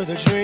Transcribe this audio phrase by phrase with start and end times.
[0.00, 0.39] with a dream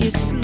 [0.00, 0.39] like it's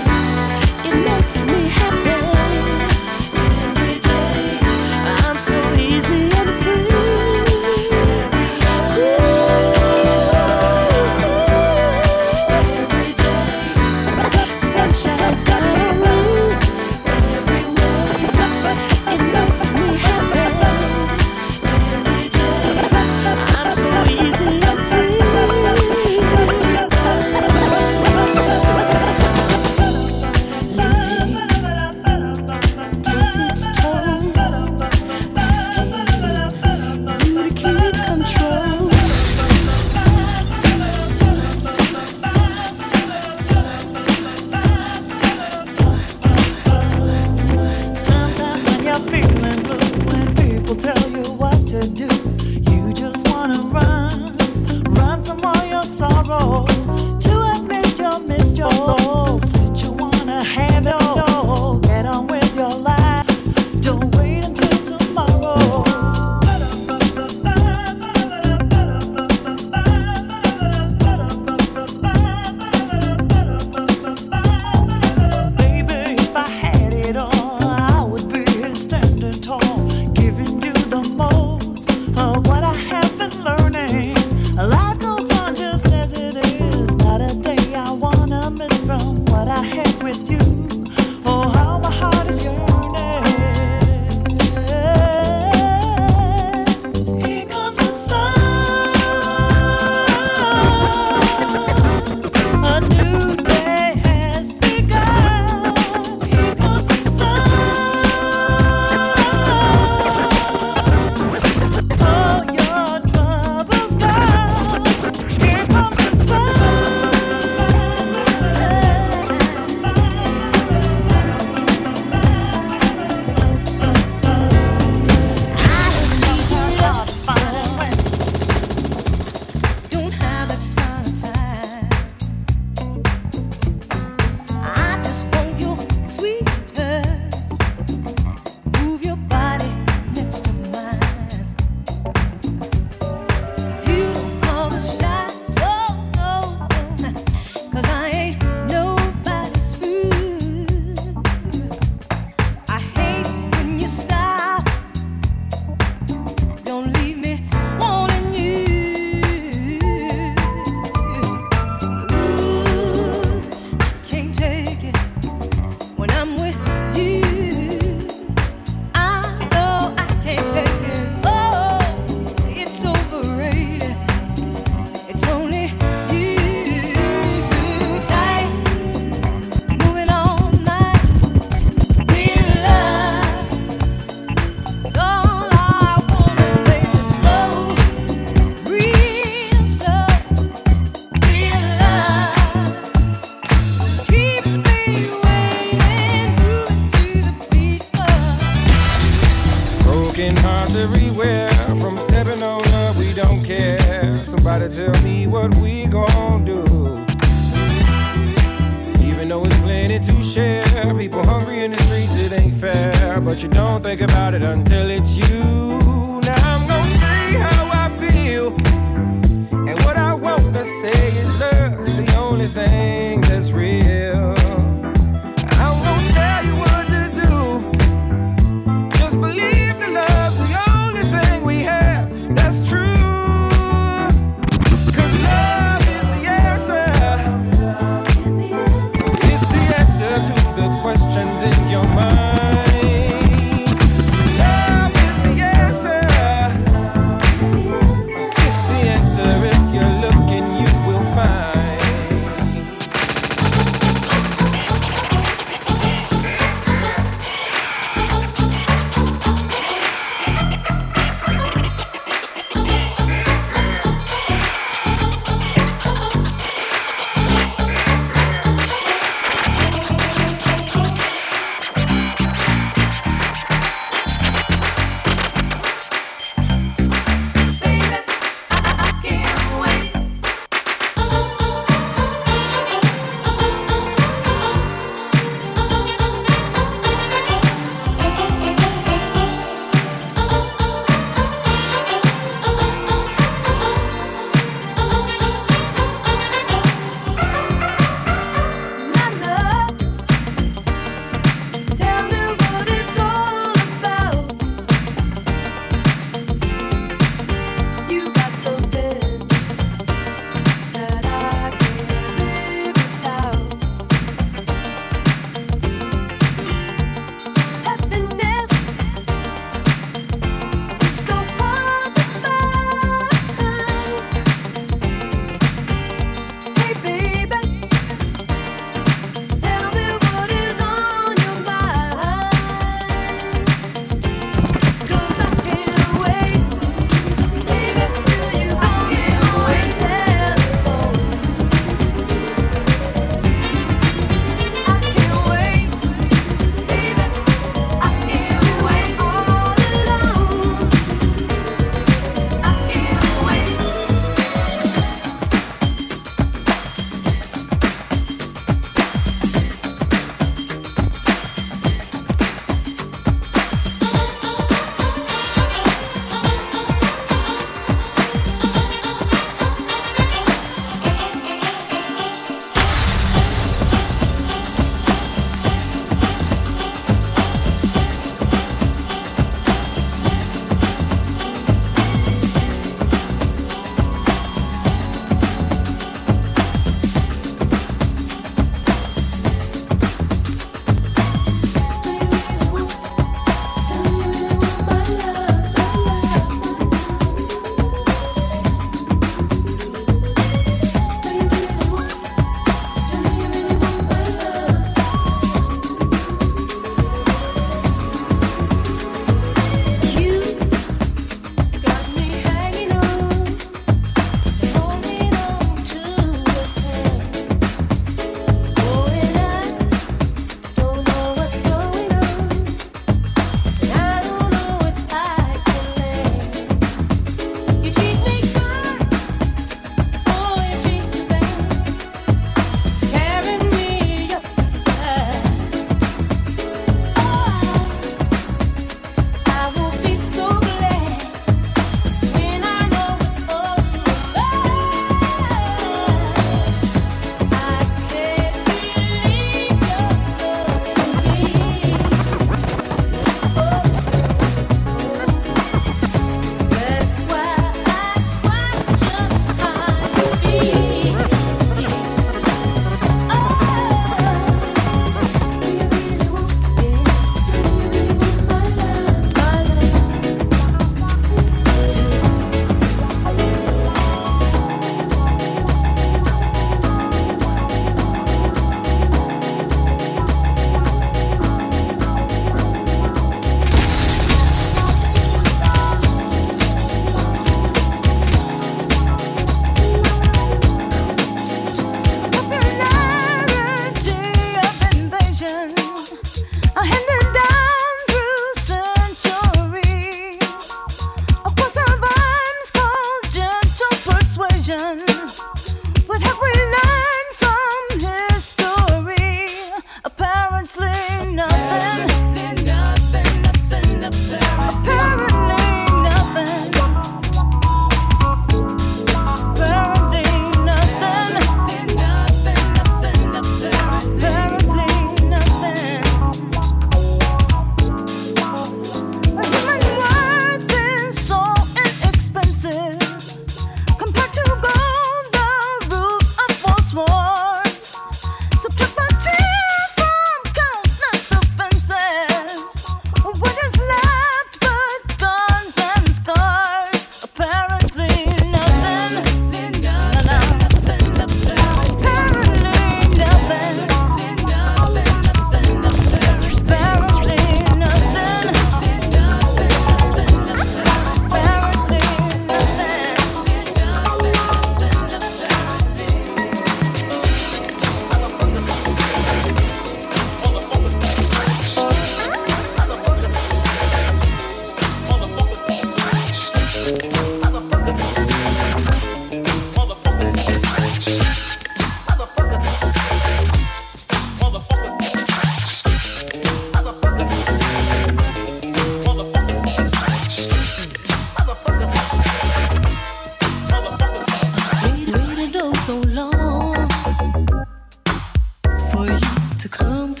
[599.92, 600.00] What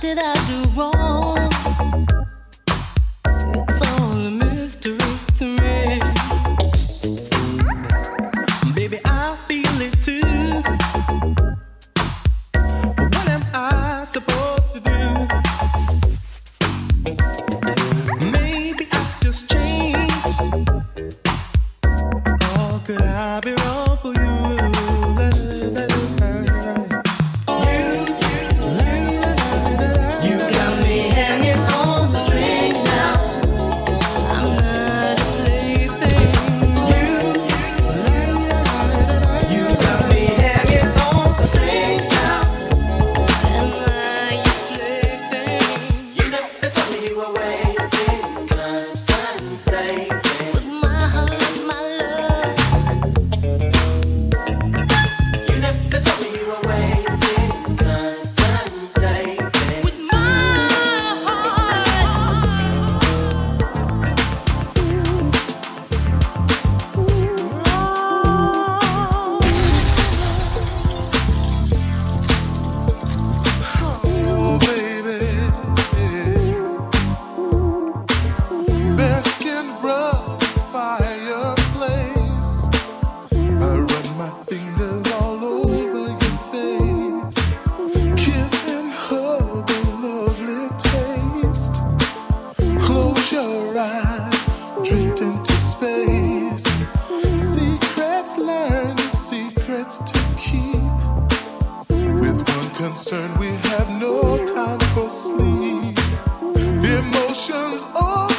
[0.00, 0.93] did I do wrong?
[102.74, 105.98] Concern, we have no time for sleep.
[106.56, 108.33] Emotions overflow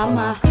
[0.00, 0.49] amar.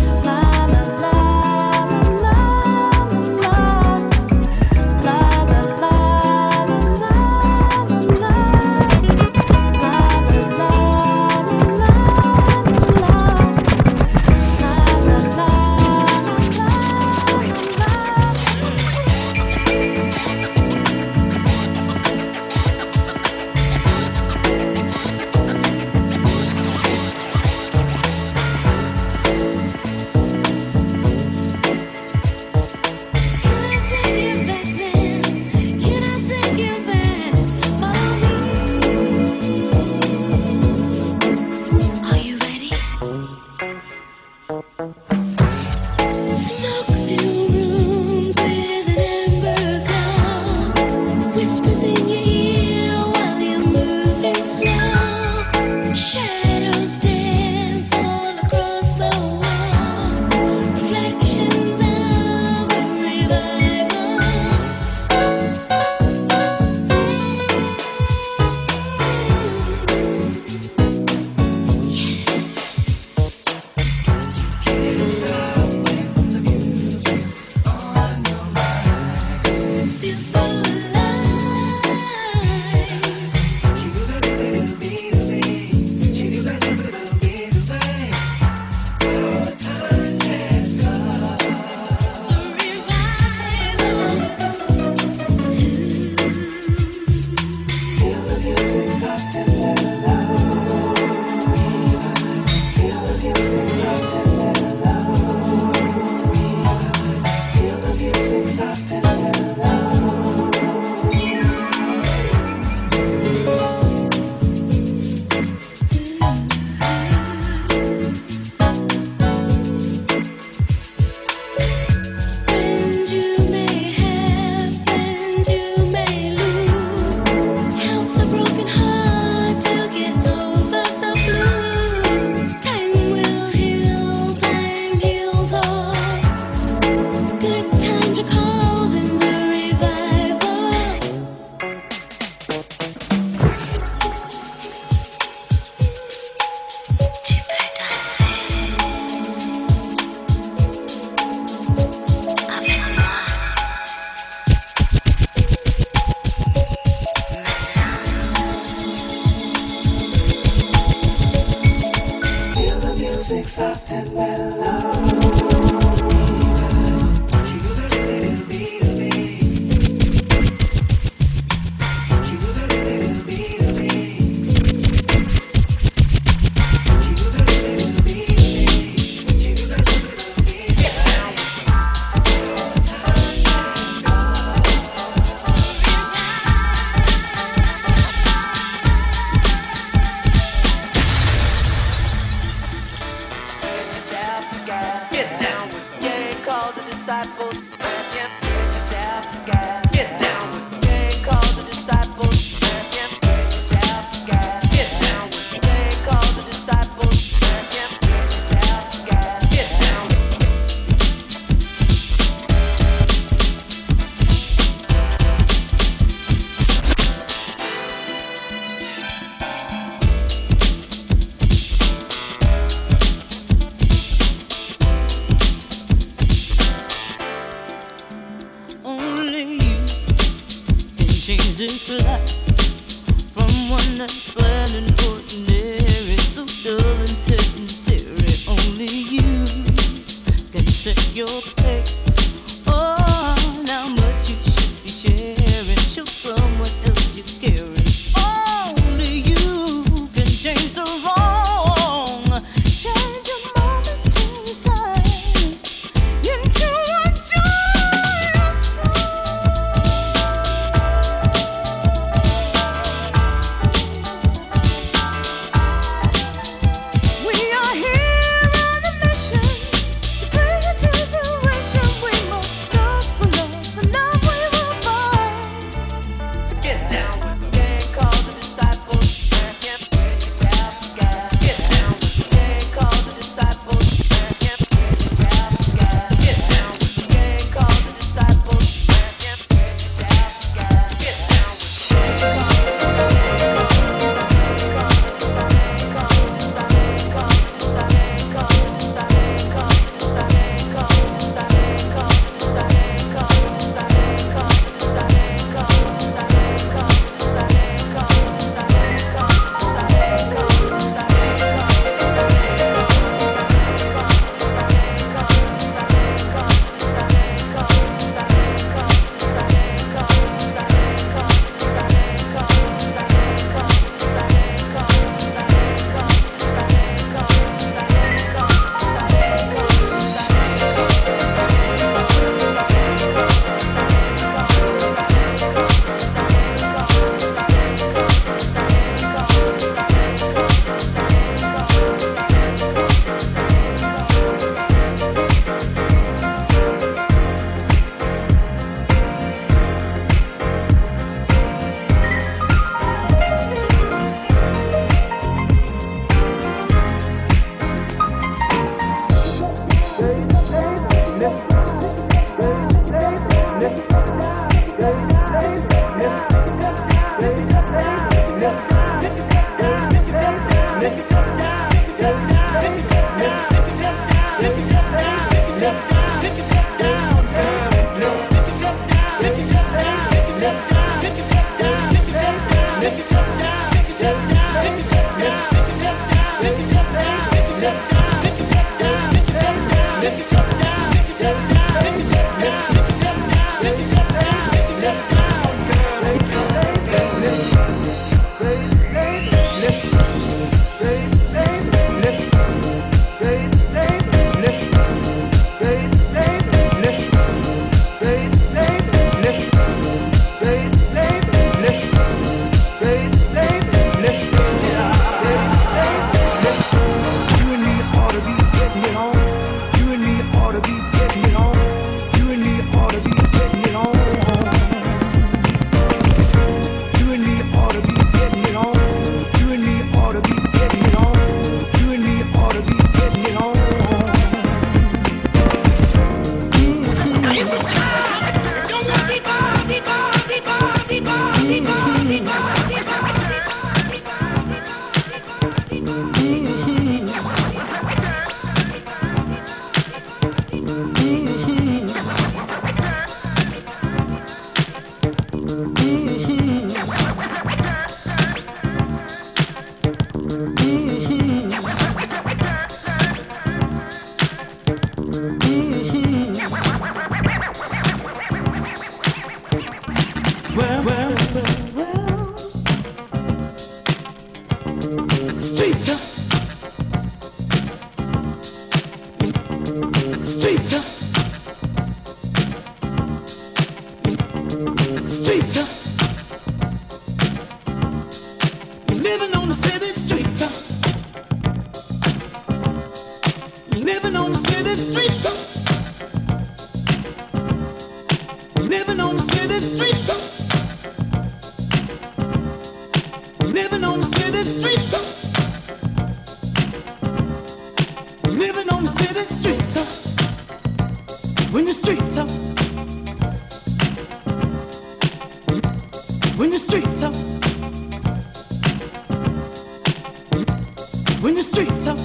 [521.22, 522.00] When the streets street.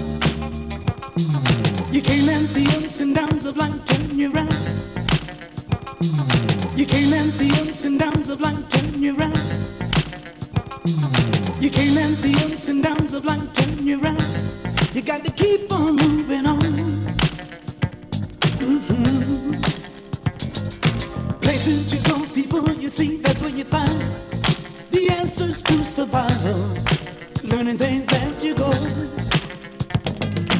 [1.94, 4.52] You can't let the ups and downs of life turn you around.
[6.76, 9.38] You can't let the ups and downs of life turn you around.
[11.60, 14.24] You can't let the ups and downs of life turn you around.
[14.92, 16.60] You got to keep on moving on.
[18.58, 19.62] Mhm.
[21.40, 24.02] Places you go, people you see, that's where you find
[24.90, 26.74] the answers to survival.
[27.44, 28.70] Learning things as you go.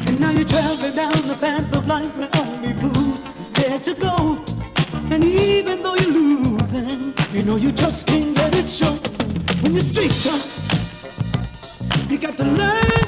[0.07, 3.23] And now you travel down the path of life where only blues
[3.53, 4.43] dare to go.
[5.11, 8.93] And even though you're losing, you know you just can't let it show.
[9.61, 10.49] When you're street tough,
[12.09, 13.04] you got to learn